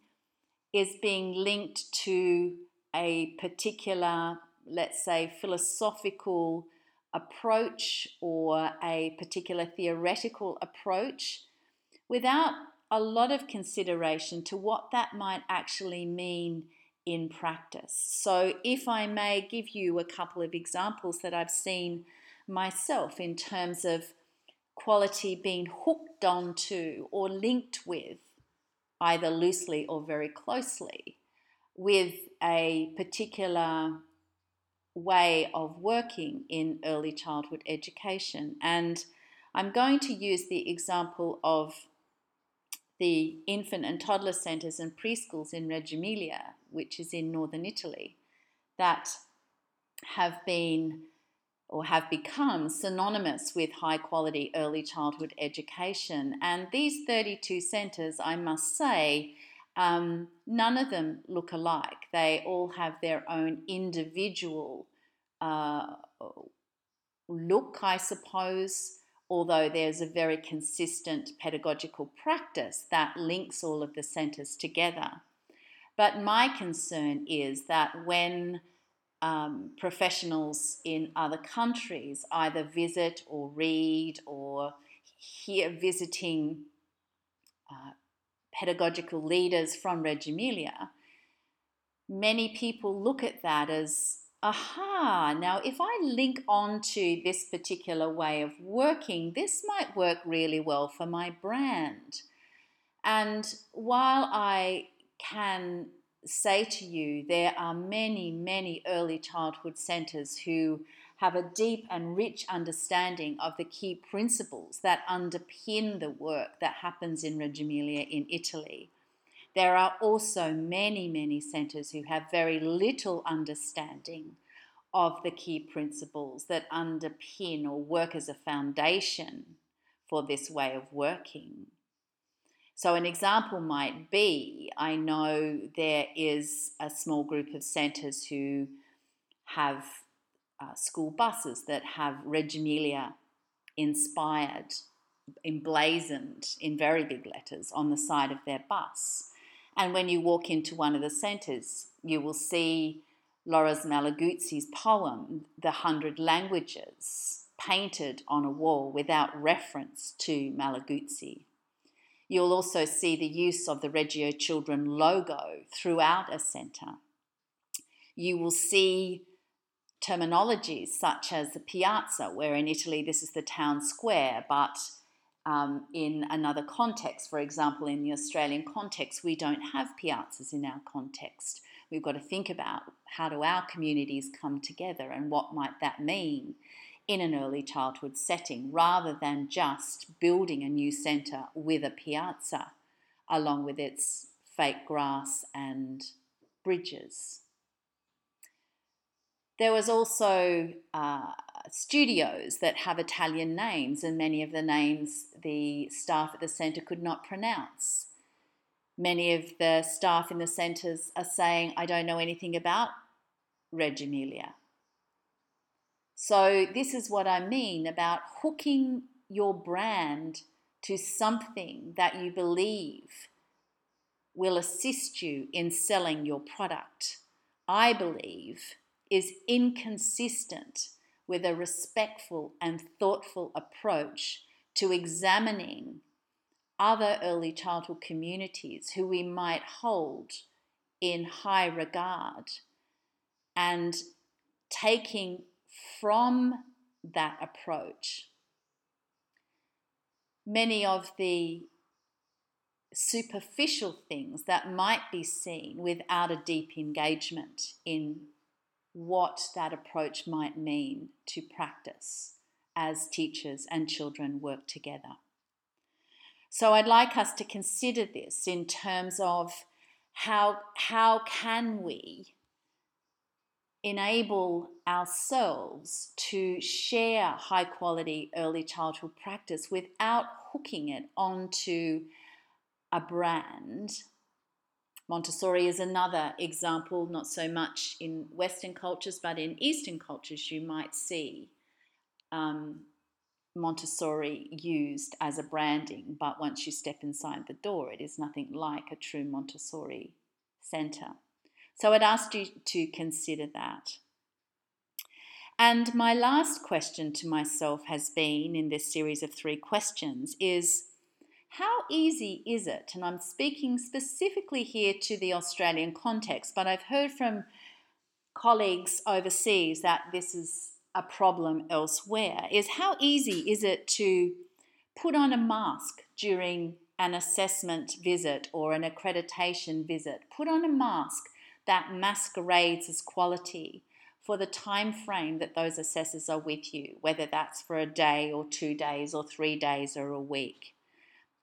is 0.76 0.96
being 1.00 1.34
linked 1.34 1.90
to 2.04 2.54
a 2.94 3.34
particular, 3.38 4.38
let's 4.66 5.02
say, 5.04 5.32
philosophical 5.40 6.66
approach 7.14 8.06
or 8.20 8.70
a 8.82 9.16
particular 9.18 9.64
theoretical 9.64 10.58
approach 10.60 11.44
without 12.08 12.52
a 12.90 13.00
lot 13.00 13.32
of 13.32 13.48
consideration 13.48 14.44
to 14.44 14.56
what 14.56 14.90
that 14.92 15.14
might 15.14 15.42
actually 15.48 16.04
mean 16.04 16.64
in 17.06 17.28
practice. 17.28 17.94
So, 18.06 18.54
if 18.62 18.86
I 18.86 19.06
may 19.06 19.46
give 19.48 19.70
you 19.70 19.98
a 19.98 20.04
couple 20.04 20.42
of 20.42 20.52
examples 20.52 21.20
that 21.22 21.32
I've 21.32 21.50
seen 21.50 22.04
myself 22.46 23.18
in 23.18 23.34
terms 23.34 23.84
of 23.84 24.12
quality 24.74 25.34
being 25.34 25.68
hooked 25.84 26.24
onto 26.24 27.08
or 27.10 27.30
linked 27.30 27.80
with, 27.86 28.18
either 29.00 29.30
loosely 29.30 29.86
or 29.86 30.02
very 30.02 30.28
closely, 30.28 31.16
with 31.76 32.14
a 32.42 32.92
particular 32.96 33.98
way 34.94 35.50
of 35.52 35.78
working 35.78 36.44
in 36.48 36.78
early 36.84 37.12
childhood 37.12 37.62
education. 37.66 38.56
And 38.62 39.04
I'm 39.54 39.70
going 39.72 39.98
to 40.00 40.12
use 40.12 40.48
the 40.48 40.70
example 40.70 41.38
of 41.44 41.74
the 42.98 43.38
infant 43.46 43.84
and 43.84 44.00
toddler 44.00 44.32
centres 44.32 44.80
and 44.80 44.92
preschools 44.96 45.52
in 45.52 45.68
Reggio 45.68 45.98
Emilia, 45.98 46.54
which 46.70 46.98
is 46.98 47.12
in 47.12 47.30
northern 47.30 47.66
Italy, 47.66 48.16
that 48.78 49.10
have 50.14 50.40
been 50.46 51.02
or 51.68 51.84
have 51.84 52.08
become 52.10 52.68
synonymous 52.68 53.54
with 53.54 53.70
high 53.72 53.98
quality 53.98 54.50
early 54.54 54.82
childhood 54.82 55.34
education. 55.38 56.38
And 56.40 56.68
these 56.72 57.04
32 57.06 57.60
centres, 57.60 58.16
I 58.22 58.36
must 58.36 58.76
say, 58.76 59.34
um, 59.76 60.28
none 60.46 60.78
of 60.78 60.90
them 60.90 61.20
look 61.28 61.52
alike. 61.52 62.06
They 62.12 62.42
all 62.46 62.68
have 62.76 62.94
their 63.02 63.24
own 63.28 63.62
individual 63.68 64.86
uh, 65.40 65.86
look, 67.28 67.78
I 67.82 67.96
suppose, 67.96 68.98
although 69.28 69.68
there's 69.68 70.00
a 70.00 70.06
very 70.06 70.36
consistent 70.36 71.30
pedagogical 71.40 72.12
practice 72.22 72.84
that 72.90 73.16
links 73.16 73.62
all 73.64 73.82
of 73.82 73.94
the 73.94 74.02
centres 74.02 74.56
together. 74.56 75.22
But 75.96 76.22
my 76.22 76.48
concern 76.48 77.26
is 77.28 77.66
that 77.66 78.04
when 78.04 78.60
um, 79.22 79.70
professionals 79.78 80.78
in 80.84 81.10
other 81.16 81.38
countries 81.38 82.24
either 82.30 82.62
visit 82.62 83.22
or 83.26 83.48
read 83.48 84.20
or 84.26 84.74
hear 85.16 85.70
visiting 85.70 86.64
uh, 87.70 87.92
pedagogical 88.52 89.24
leaders 89.24 89.74
from 89.74 90.02
Reggio 90.02 90.32
Emilia, 90.32 90.90
many 92.08 92.54
people 92.54 93.02
look 93.02 93.22
at 93.22 93.42
that 93.42 93.70
as 93.70 94.18
aha, 94.42 95.36
now 95.38 95.60
if 95.64 95.76
I 95.80 95.98
link 96.02 96.42
on 96.46 96.80
to 96.92 97.20
this 97.24 97.44
particular 97.44 98.12
way 98.12 98.42
of 98.42 98.52
working, 98.60 99.32
this 99.34 99.62
might 99.66 99.96
work 99.96 100.18
really 100.24 100.60
well 100.60 100.88
for 100.88 101.06
my 101.06 101.30
brand. 101.30 102.22
And 103.04 103.46
while 103.72 104.28
I 104.32 104.88
can 105.18 105.86
say 106.26 106.64
to 106.64 106.84
you, 106.84 107.24
there 107.26 107.54
are 107.56 107.74
many, 107.74 108.30
many 108.30 108.82
early 108.86 109.18
childhood 109.18 109.78
centres 109.78 110.38
who 110.38 110.80
have 111.16 111.34
a 111.34 111.50
deep 111.54 111.86
and 111.90 112.16
rich 112.16 112.44
understanding 112.48 113.36
of 113.40 113.54
the 113.56 113.64
key 113.64 113.94
principles 113.94 114.80
that 114.82 115.06
underpin 115.08 115.98
the 115.98 116.10
work 116.10 116.60
that 116.60 116.74
happens 116.74 117.24
in 117.24 117.38
Reggio 117.38 117.64
Emilia 117.64 118.00
in 118.02 118.26
Italy. 118.28 118.90
There 119.54 119.74
are 119.74 119.94
also 120.02 120.52
many, 120.52 121.08
many 121.08 121.40
centres 121.40 121.90
who 121.90 122.02
have 122.02 122.30
very 122.30 122.60
little 122.60 123.22
understanding 123.24 124.36
of 124.92 125.22
the 125.22 125.30
key 125.30 125.58
principles 125.58 126.44
that 126.44 126.70
underpin 126.70 127.64
or 127.64 127.80
work 127.80 128.14
as 128.14 128.28
a 128.28 128.34
foundation 128.34 129.44
for 130.08 130.22
this 130.22 130.50
way 130.50 130.74
of 130.74 130.92
working. 130.92 131.66
So, 132.78 132.94
an 132.94 133.06
example 133.06 133.58
might 133.58 134.10
be 134.10 134.70
I 134.76 134.96
know 134.96 135.58
there 135.76 136.06
is 136.14 136.72
a 136.78 136.90
small 136.90 137.24
group 137.24 137.54
of 137.54 137.64
centres 137.64 138.26
who 138.26 138.68
have 139.46 139.82
uh, 140.60 140.74
school 140.74 141.10
buses 141.10 141.64
that 141.68 141.82
have 141.96 142.16
Reggio 142.22 143.14
inspired, 143.78 144.74
emblazoned 145.42 146.48
in 146.60 146.76
very 146.76 147.02
big 147.02 147.24
letters 147.24 147.72
on 147.72 147.88
the 147.88 147.96
side 147.96 148.30
of 148.30 148.38
their 148.44 148.62
bus. 148.68 149.30
And 149.74 149.94
when 149.94 150.10
you 150.10 150.20
walk 150.20 150.50
into 150.50 150.74
one 150.74 150.94
of 150.94 151.00
the 151.00 151.10
centres, 151.10 151.86
you 152.04 152.20
will 152.20 152.34
see 152.34 153.00
Loris 153.46 153.86
Malaguzzi's 153.86 154.66
poem, 154.66 155.46
The 155.62 155.70
Hundred 155.70 156.18
Languages, 156.18 157.44
painted 157.58 158.22
on 158.28 158.44
a 158.44 158.50
wall 158.50 158.90
without 158.92 159.40
reference 159.40 160.12
to 160.18 160.52
Malaguzzi. 160.52 161.44
You'll 162.28 162.52
also 162.52 162.84
see 162.84 163.16
the 163.16 163.26
use 163.26 163.68
of 163.68 163.80
the 163.80 163.90
Reggio 163.90 164.32
Children 164.32 164.86
logo 164.86 165.38
throughout 165.72 166.34
a 166.34 166.38
centre. 166.38 166.94
You 168.16 168.38
will 168.38 168.50
see 168.50 169.22
terminologies 170.00 170.88
such 170.88 171.32
as 171.32 171.52
the 171.52 171.60
piazza, 171.60 172.26
where 172.26 172.54
in 172.54 172.68
Italy 172.68 173.02
this 173.02 173.22
is 173.22 173.32
the 173.32 173.42
town 173.42 173.84
square, 173.84 174.44
but 174.48 174.76
um, 175.44 175.86
in 175.94 176.24
another 176.30 176.62
context, 176.62 177.30
for 177.30 177.38
example, 177.38 177.86
in 177.86 178.02
the 178.02 178.12
Australian 178.12 178.64
context, 178.64 179.22
we 179.22 179.36
don't 179.36 179.62
have 179.72 179.90
piazzas 180.02 180.52
in 180.52 180.64
our 180.64 180.80
context. 180.84 181.60
We've 181.90 182.02
got 182.02 182.12
to 182.12 182.20
think 182.20 182.50
about 182.50 182.82
how 183.04 183.28
do 183.28 183.44
our 183.44 183.64
communities 183.66 184.28
come 184.40 184.60
together 184.60 185.12
and 185.12 185.30
what 185.30 185.54
might 185.54 185.78
that 185.80 186.00
mean 186.00 186.56
in 187.08 187.20
an 187.20 187.34
early 187.34 187.62
childhood 187.62 188.16
setting 188.16 188.72
rather 188.72 189.16
than 189.20 189.48
just 189.48 190.18
building 190.20 190.62
a 190.62 190.68
new 190.68 190.90
centre 190.90 191.44
with 191.54 191.84
a 191.84 191.90
piazza 191.90 192.72
along 193.28 193.64
with 193.64 193.78
its 193.78 194.28
fake 194.56 194.86
grass 194.86 195.44
and 195.54 196.02
bridges. 196.64 197.40
There 199.58 199.72
was 199.72 199.88
also 199.88 200.74
uh, 200.92 201.32
studios 201.70 202.58
that 202.58 202.78
have 202.78 202.98
Italian 202.98 203.54
names, 203.54 204.04
and 204.04 204.18
many 204.18 204.42
of 204.42 204.52
the 204.52 204.62
names 204.62 205.26
the 205.42 205.88
staff 205.88 206.32
at 206.34 206.40
the 206.40 206.48
centre 206.48 206.82
could 206.82 207.02
not 207.02 207.24
pronounce. 207.24 208.08
Many 208.98 209.34
of 209.34 209.52
the 209.58 209.82
staff 209.82 210.30
in 210.30 210.38
the 210.38 210.46
centres 210.46 211.10
are 211.16 211.24
saying, 211.24 211.72
I 211.76 211.86
don't 211.86 212.06
know 212.06 212.18
anything 212.18 212.56
about 212.56 212.88
Reggio 213.72 214.06
Emilia. 214.06 214.54
So, 216.18 216.66
this 216.72 216.94
is 216.94 217.10
what 217.10 217.26
I 217.26 217.46
mean 217.46 217.86
about 217.86 218.20
hooking 218.40 219.02
your 219.28 219.52
brand 219.52 220.40
to 220.82 220.96
something 220.96 221.92
that 221.98 222.16
you 222.16 222.32
believe 222.32 223.28
will 224.34 224.56
assist 224.56 225.20
you 225.20 225.48
in 225.52 225.70
selling 225.70 226.24
your 226.24 226.40
product. 226.40 227.18
I 227.68 227.92
believe 227.92 228.62
is 229.10 229.30
inconsistent 229.46 230.88
with 231.28 231.44
a 231.44 231.54
respectful 231.54 232.54
and 232.62 232.80
thoughtful 232.98 233.52
approach 233.54 234.42
to 234.76 234.92
examining 234.92 236.00
other 236.78 237.18
early 237.22 237.52
childhood 237.52 238.00
communities 238.00 238.92
who 238.94 239.06
we 239.06 239.22
might 239.22 239.62
hold 239.80 240.30
in 240.98 241.24
high 241.24 241.66
regard 241.66 242.50
and 243.54 243.94
taking 244.70 245.42
from 246.00 246.64
that 247.14 247.38
approach 247.40 248.30
many 250.46 250.86
of 250.86 251.10
the 251.18 251.66
superficial 252.94 253.98
things 254.08 254.44
that 254.44 254.72
might 254.72 255.10
be 255.10 255.24
seen 255.24 255.76
without 255.76 256.30
a 256.30 256.40
deep 256.46 256.78
engagement 256.78 257.74
in 257.84 258.16
what 258.92 259.48
that 259.54 259.72
approach 259.72 260.26
might 260.26 260.56
mean 260.56 261.08
to 261.26 261.42
practice 261.54 262.34
as 262.74 263.08
teachers 263.08 263.66
and 263.70 263.88
children 263.88 264.40
work 264.40 264.66
together. 264.66 265.16
So 266.48 266.72
I'd 266.72 266.86
like 266.86 267.16
us 267.16 267.34
to 267.34 267.44
consider 267.44 268.06
this 268.06 268.46
in 268.46 268.66
terms 268.66 269.18
of 269.20 269.52
how, 270.12 270.60
how 270.76 271.20
can 271.26 271.82
we 271.82 272.35
enable 273.86 274.68
ourselves 274.88 276.10
to 276.16 276.60
share 276.60 277.26
high 277.38 277.64
quality 277.64 278.32
early 278.36 278.64
childhood 278.64 279.12
practice 279.22 279.70
without 279.70 280.24
hooking 280.50 280.88
it 280.88 281.04
onto 281.16 282.00
a 282.90 282.98
brand. 282.98 283.90
Montessori 285.08 285.68
is 285.68 285.78
another 285.78 286.34
example, 286.36 287.06
not 287.06 287.28
so 287.28 287.48
much 287.48 287.94
in 288.00 288.26
Western 288.34 288.74
cultures, 288.74 289.20
but 289.20 289.38
in 289.38 289.62
Eastern 289.62 290.00
cultures, 290.00 290.50
you 290.50 290.60
might 290.60 290.92
see 290.92 291.48
um, 292.32 292.80
Montessori 293.54 294.48
used 294.50 295.14
as 295.20 295.38
a 295.38 295.44
branding, 295.44 296.16
but 296.18 296.40
once 296.40 296.66
you 296.66 296.72
step 296.72 297.04
inside 297.04 297.46
the 297.46 297.54
door, 297.54 297.92
it 297.92 298.00
is 298.00 298.18
nothing 298.18 298.48
like 298.52 298.90
a 298.90 298.96
true 298.96 299.24
Montessori 299.24 300.10
centre. 300.60 301.12
So 301.76 301.92
I'd 301.92 302.02
ask 302.02 302.34
you 302.34 302.46
to 302.64 302.86
consider 302.86 303.46
that. 303.52 303.98
And 305.58 305.94
my 305.94 306.12
last 306.12 306.62
question 306.62 307.12
to 307.14 307.28
myself 307.28 307.86
has 307.86 308.10
been 308.10 308.56
in 308.56 308.68
this 308.68 308.92
series 308.92 309.22
of 309.22 309.34
three 309.34 309.56
questions 309.56 310.36
is 310.40 310.88
how 311.50 311.82
easy 311.90 312.42
is 312.46 312.66
it? 312.66 312.92
And 312.94 313.04
I'm 313.04 313.20
speaking 313.20 313.78
specifically 313.78 314.62
here 314.62 314.94
to 315.02 315.18
the 315.18 315.32
Australian 315.32 315.92
context, 315.92 316.54
but 316.54 316.66
I've 316.66 316.82
heard 316.82 317.10
from 317.10 317.44
colleagues 318.34 319.00
overseas 319.06 319.80
that 319.80 320.02
this 320.12 320.34
is 320.34 320.72
a 320.94 321.02
problem 321.02 321.64
elsewhere. 321.70 322.42
Is 322.50 322.68
how 322.76 322.96
easy 323.00 323.50
is 323.50 323.62
it 323.62 323.86
to 323.88 324.32
put 324.94 325.14
on 325.14 325.32
a 325.32 325.38
mask 325.38 326.02
during 326.18 326.74
an 326.98 327.14
assessment 327.14 327.96
visit 328.02 328.48
or 328.52 328.72
an 328.72 328.82
accreditation 328.82 329.86
visit? 329.86 330.24
Put 330.34 330.48
on 330.48 330.64
a 330.64 330.68
mask 330.68 331.24
that 331.66 331.92
masquerades 331.92 332.88
as 332.88 333.00
quality 333.00 333.82
for 334.24 334.36
the 334.36 334.46
time 334.46 334.92
frame 334.92 335.38
that 335.38 335.54
those 335.54 335.78
assessors 335.78 336.28
are 336.28 336.38
with 336.38 336.74
you, 336.74 336.96
whether 337.00 337.26
that's 337.30 337.62
for 337.62 337.78
a 337.78 337.86
day 337.86 338.32
or 338.32 338.44
two 338.48 338.74
days 338.74 339.14
or 339.14 339.24
three 339.24 339.56
days 339.56 339.96
or 339.96 340.08
a 340.08 340.20
week. 340.20 340.74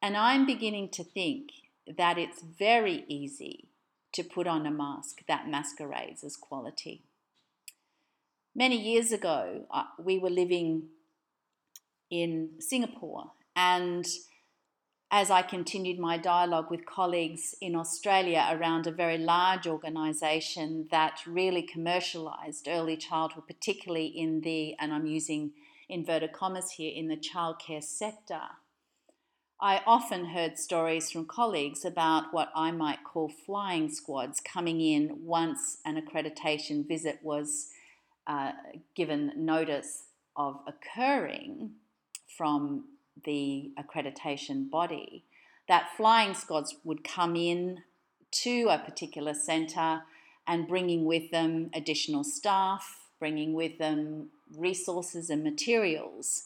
And 0.02 0.18
I'm 0.18 0.46
beginning 0.46 0.90
to 0.90 1.04
think 1.04 1.52
that 1.98 2.18
it's 2.18 2.42
very 2.42 3.06
easy 3.08 3.70
to 4.14 4.24
put 4.24 4.48
on 4.48 4.66
a 4.66 4.72
mask 4.72 5.24
that 5.28 5.48
masquerades 5.48 6.24
as 6.24 6.36
quality. 6.36 7.04
Many 8.54 8.80
years 8.80 9.12
ago, 9.12 9.66
uh, 9.72 9.86
we 9.98 10.20
were 10.20 10.30
living 10.30 10.90
in 12.10 12.52
Singapore 12.60 13.32
and 13.56 14.06
as 15.16 15.30
I 15.30 15.44
continued 15.44 16.00
my 16.00 16.18
dialogue 16.18 16.72
with 16.72 16.88
colleagues 16.88 17.54
in 17.62 17.76
Australia 17.76 18.48
around 18.52 18.88
a 18.88 18.92
very 18.92 19.20
large 19.20 19.68
organisation 19.68 20.88
that 20.90 21.22
really 21.28 21.62
commercialised 21.62 22.68
early 22.68 22.98
childhood, 22.98 23.44
particularly 23.46 24.08
in 24.08 24.42
the, 24.42 24.74
and 24.80 24.92
I'm 24.92 25.06
using 25.06 25.52
inverted 25.88 26.34
commas 26.34 26.72
here, 26.72 26.92
in 26.96 27.10
the 27.10 27.16
childcare 27.16 27.84
sector. 27.84 28.42
I 29.62 29.84
often 29.86 30.26
heard 30.26 30.58
stories 30.58 31.12
from 31.12 31.28
colleagues 31.28 31.86
about 31.86 32.34
what 32.34 32.50
I 32.56 32.72
might 32.72 33.04
call 33.04 33.30
flying 33.30 33.92
squads 33.92 34.42
coming 34.42 34.82
in 34.82 35.20
once 35.22 35.78
an 35.86 36.02
accreditation 36.02 36.88
visit 36.88 37.20
was 37.22 37.68
uh, 38.26 38.54
given 38.96 39.32
notice 39.36 40.06
of 40.36 40.60
occurring 40.66 41.74
from 42.36 42.86
the 43.24 43.72
accreditation 43.78 44.70
body, 44.70 45.24
that 45.68 45.90
flying 45.96 46.34
squads 46.34 46.76
would 46.84 47.04
come 47.04 47.36
in 47.36 47.84
to 48.32 48.68
a 48.70 48.80
particular 48.80 49.34
centre 49.34 50.02
and 50.48 50.68
bringing 50.68 51.06
with 51.06 51.32
them 51.32 51.70
additional 51.74 52.24
staff, 52.24 53.00
bringing 53.20 53.54
with 53.54 53.78
them 53.78 54.30
resources 54.56 55.30
and 55.30 55.44
materials, 55.44 56.44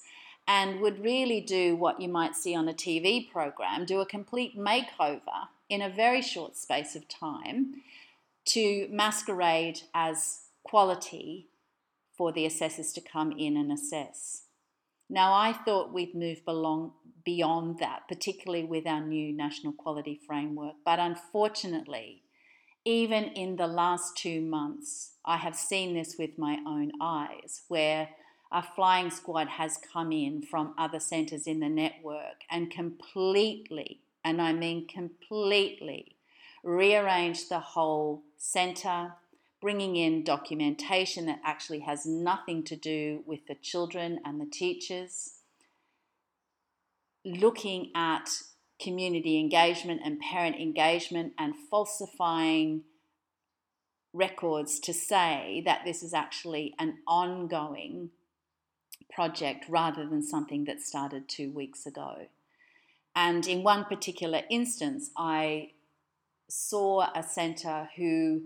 and 0.48 0.80
would 0.80 1.04
really 1.04 1.42
do 1.42 1.76
what 1.76 2.00
you 2.00 2.08
might 2.08 2.36
see 2.36 2.56
on 2.56 2.70
a 2.70 2.74
TV 2.74 3.30
program 3.30 3.86
do 3.86 4.00
a 4.00 4.06
complete 4.06 4.58
makeover 4.58 5.48
in 5.70 5.82
a 5.82 5.90
very 5.90 6.22
short 6.22 6.56
space 6.56 6.96
of 6.96 7.08
time 7.08 7.82
to 8.46 8.88
masquerade 8.90 9.82
as 9.94 10.44
quality 10.64 11.48
for 12.18 12.32
the 12.32 12.46
assessors 12.46 12.94
to 12.94 13.02
come 13.02 13.32
in 13.34 13.58
and 13.58 13.72
assess. 13.72 14.44
Now, 15.10 15.34
I 15.34 15.54
thought 15.54 15.94
we'd 15.94 16.16
move 16.16 16.44
belong, 16.44 16.92
beyond 17.24 17.80
that, 17.80 18.08
particularly 18.08 18.64
with 18.64 18.86
our 18.86 19.02
new 19.02 19.34
national 19.34 19.74
quality 19.74 20.20
framework, 20.28 20.76
but 20.84 21.00
unfortunately, 21.00 22.24
even 22.84 23.26
in 23.26 23.58
the 23.58 23.68
last 23.68 24.18
two 24.18 24.42
months, 24.42 25.14
I 25.26 25.38
have 25.38 25.56
seen 25.56 25.94
this 25.94 26.16
with 26.18 26.38
my 26.38 26.60
own 26.66 26.92
eyes, 27.02 27.64
where 27.68 28.10
a 28.52 28.64
flying 28.64 29.10
squad 29.10 29.50
has 29.50 29.78
come 29.94 30.12
in 30.14 30.42
from 30.42 30.74
other 30.78 31.00
centres 31.00 31.48
in 31.48 31.60
the 31.60 31.70
network 31.70 32.44
and 32.50 32.72
completely, 32.72 34.00
and 34.24 34.42
I 34.42 34.54
mean 34.54 34.88
completely, 34.88 36.16
rearranged 36.64 37.50
the 37.50 37.60
whole 37.60 38.24
centre, 38.38 39.16
bringing 39.62 39.96
in 39.96 40.24
documentation 40.24 41.26
that 41.26 41.40
actually 41.44 41.80
has 41.80 42.06
nothing 42.06 42.64
to 42.64 42.76
do 42.76 43.24
with 43.26 43.48
the 43.48 43.56
children 43.56 44.20
and 44.24 44.40
the 44.40 44.46
teachers, 44.46 45.40
looking 47.26 47.92
at 47.96 48.30
community 48.80 49.40
engagement 49.40 50.02
and 50.04 50.20
parent 50.20 50.56
engagement 50.58 51.34
and 51.38 51.56
falsifying 51.70 52.84
records 54.14 54.80
to 54.80 54.94
say 54.94 55.62
that 55.66 55.82
this 55.86 56.04
is 56.04 56.14
actually 56.14 56.74
an 56.80 56.98
ongoing 57.08 58.10
project 59.12 59.66
rather 59.68 60.08
than 60.08 60.22
something 60.22 60.66
that 60.66 60.82
started 60.82 61.28
two 61.28 61.52
weeks 61.52 61.86
ago. 61.86 62.28
And 63.16 63.48
in 63.48 63.64
one 63.64 63.86
particular 63.86 64.42
instance, 64.50 65.10
I 65.18 65.72
saw 66.50 67.10
a 67.16 67.24
centre 67.24 67.90
who 67.98 68.44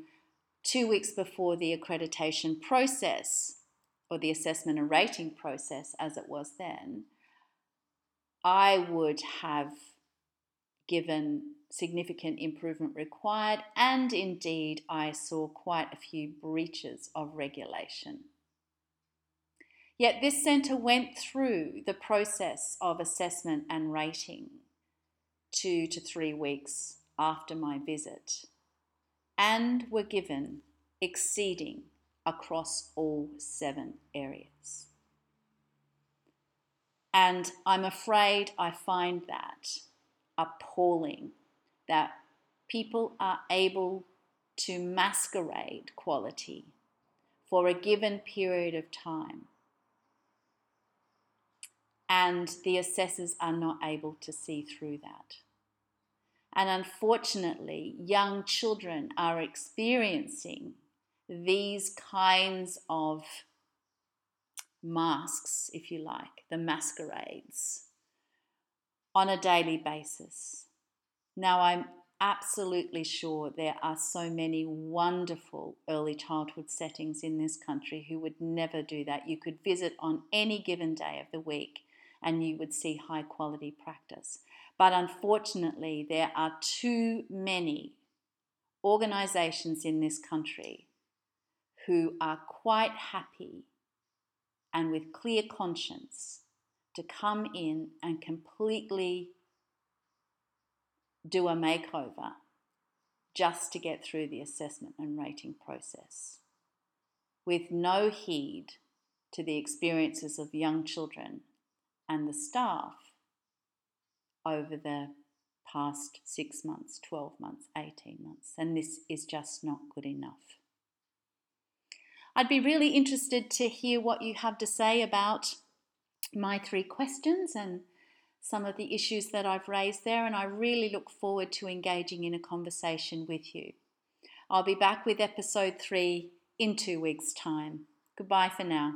two 0.64 0.88
weeks 0.88 1.12
before 1.12 1.56
the 1.56 1.76
accreditation 1.78 2.60
process 2.62 3.56
or 4.10 4.18
the 4.18 4.32
assessment 4.32 4.78
and 4.78 4.90
rating 4.90 5.34
process 5.34 5.96
as 6.00 6.18
it 6.18 6.28
was 6.28 6.54
then, 6.58 7.06
I 8.44 8.86
would 8.90 9.22
have 9.42 9.72
given 10.88 11.54
significant 11.72 12.40
improvement 12.40 12.94
required, 12.96 13.64
and 13.76 14.12
indeed, 14.12 14.82
I 14.90 15.12
saw 15.12 15.48
quite 15.48 15.94
a 15.94 15.98
few 15.98 16.34
breaches 16.42 17.10
of 17.16 17.34
regulation. 17.34 18.26
Yet, 19.98 20.16
this 20.22 20.44
centre 20.44 20.76
went 20.76 21.18
through 21.18 21.84
the 21.86 21.94
process 21.94 22.76
of 22.82 23.00
assessment 23.00 23.66
and 23.70 23.94
rating 23.94 24.50
two 25.52 25.88
to 25.88 26.02
three 26.02 26.34
weeks 26.34 26.98
after 27.20 27.56
my 27.56 27.80
visit 27.86 28.46
and 29.42 29.88
were 29.90 30.04
given 30.04 30.60
exceeding 31.02 31.82
across 32.28 32.92
all 32.96 33.28
seven 33.40 33.96
areas. 34.14 34.86
And 37.12 37.52
I'm 37.66 37.84
afraid 37.84 38.52
I 38.60 38.70
find 38.70 39.24
that 39.28 39.80
appalling 40.38 41.32
that 41.88 42.12
people 42.70 43.16
are 43.20 43.40
able 43.50 44.06
to 44.58 44.78
masquerade 44.78 45.92
quality 45.96 46.66
for 47.50 47.68
a 47.68 47.74
given 47.74 48.20
period 48.20 48.76
of 48.76 48.92
time. 48.92 49.46
And 52.08 52.48
the 52.64 52.78
assessors 52.78 53.36
are 53.42 53.58
not 53.58 53.80
able 53.84 54.18
to 54.22 54.32
see 54.32 54.62
through 54.62 55.00
that. 55.00 55.38
And 56.54 56.70
unfortunately, 56.70 57.96
young 58.00 58.44
children 58.44 59.10
are 59.18 59.42
experiencing 59.42 60.74
these 61.30 61.96
kinds 61.96 62.78
of 62.90 63.24
masks, 64.84 65.70
if 65.74 65.92
you 65.92 66.04
like, 66.04 66.46
the 66.50 66.58
masquerades, 66.58 67.86
on 69.16 69.30
a 69.30 69.40
daily 69.40 69.78
basis. 69.78 70.66
Now, 71.38 71.62
I'm 71.62 71.86
absolutely 72.20 73.04
sure 73.04 73.50
there 73.50 73.76
are 73.82 73.98
so 73.98 74.30
many 74.30 74.66
wonderful 74.66 75.78
early 75.90 76.16
childhood 76.16 76.70
settings 76.70 77.24
in 77.24 77.38
this 77.38 77.58
country 77.58 78.06
who 78.08 78.20
would 78.20 78.40
never 78.40 78.82
do 78.82 79.04
that. 79.06 79.28
You 79.28 79.38
could 79.38 79.58
visit 79.64 79.96
on 80.00 80.22
any 80.32 80.60
given 80.60 80.94
day 80.94 81.20
of 81.20 81.28
the 81.32 81.40
week 81.40 81.80
and 82.22 82.48
you 82.48 82.58
would 82.58 82.74
see 82.74 83.02
high 83.08 83.24
quality 83.24 83.76
practice. 83.84 84.40
But 84.82 84.94
unfortunately, 84.94 86.08
there 86.10 86.32
are 86.36 86.54
too 86.60 87.26
many 87.30 87.94
organizations 88.84 89.86
in 89.86 90.00
this 90.00 90.18
country 90.18 90.88
who 91.86 92.16
are 92.20 92.40
quite 92.48 92.90
happy 92.90 93.66
and 94.74 94.90
with 94.90 95.14
clear 95.14 95.44
conscience 95.48 96.40
to 96.96 97.04
come 97.04 97.46
in 97.54 97.90
and 98.02 98.24
completely 98.24 99.30
do 101.30 101.48
a 101.48 101.54
makeover 101.54 102.32
just 103.36 103.72
to 103.74 103.78
get 103.78 104.04
through 104.04 104.30
the 104.30 104.42
assessment 104.42 104.96
and 104.98 105.20
rating 105.20 105.54
process 105.64 106.40
with 107.46 107.70
no 107.70 108.10
heed 108.10 108.66
to 109.32 109.44
the 109.44 109.58
experiences 109.58 110.40
of 110.40 110.56
young 110.56 110.84
children 110.84 111.42
and 112.10 112.28
the 112.28 112.34
staff 112.34 113.11
over 114.46 114.78
the 114.78 115.10
past 115.72 116.20
six 116.24 116.64
months, 116.66 117.00
12 117.08 117.34
months, 117.40 117.66
18 117.78 118.18
months. 118.24 118.54
And 118.58 118.76
this 118.76 119.00
is 119.10 119.26
just 119.26 119.64
not 119.64 119.80
good 119.94 120.06
enough. 120.06 120.58
I'd 122.36 122.50
be 122.50 122.60
really 122.60 122.90
interested 122.90 123.52
to 123.52 123.68
hear 123.68 124.00
what 124.00 124.22
you 124.22 124.36
have 124.36 124.58
to 124.60 124.68
say 124.68 125.02
about 125.02 125.56
my 126.34 126.60
three 126.60 126.84
questions 126.84 127.56
and 127.56 127.82
some 128.42 128.66
of 128.66 128.78
the 128.78 128.96
issues 128.96 129.30
that 129.30 129.46
I've 129.46 129.68
raised 129.68 130.04
there, 130.04 130.26
and 130.26 130.36
I 130.36 130.46
really 130.46 130.90
look 130.90 131.10
forward 131.10 131.52
to 131.54 131.68
engaging 131.68 132.24
in 132.24 132.34
a 132.34 132.40
conversation 132.40 133.26
with 133.30 133.54
you. 133.54 133.74
I'll 134.50 134.64
be 134.64 134.76
back 134.76 135.06
with 135.06 135.20
episode 135.20 135.76
three 135.80 136.32
in 136.58 136.76
two 136.76 137.00
weeks' 137.00 137.34
time. 137.34 137.82
Goodbye 138.18 138.52
for 138.56 138.64
now. 138.64 138.94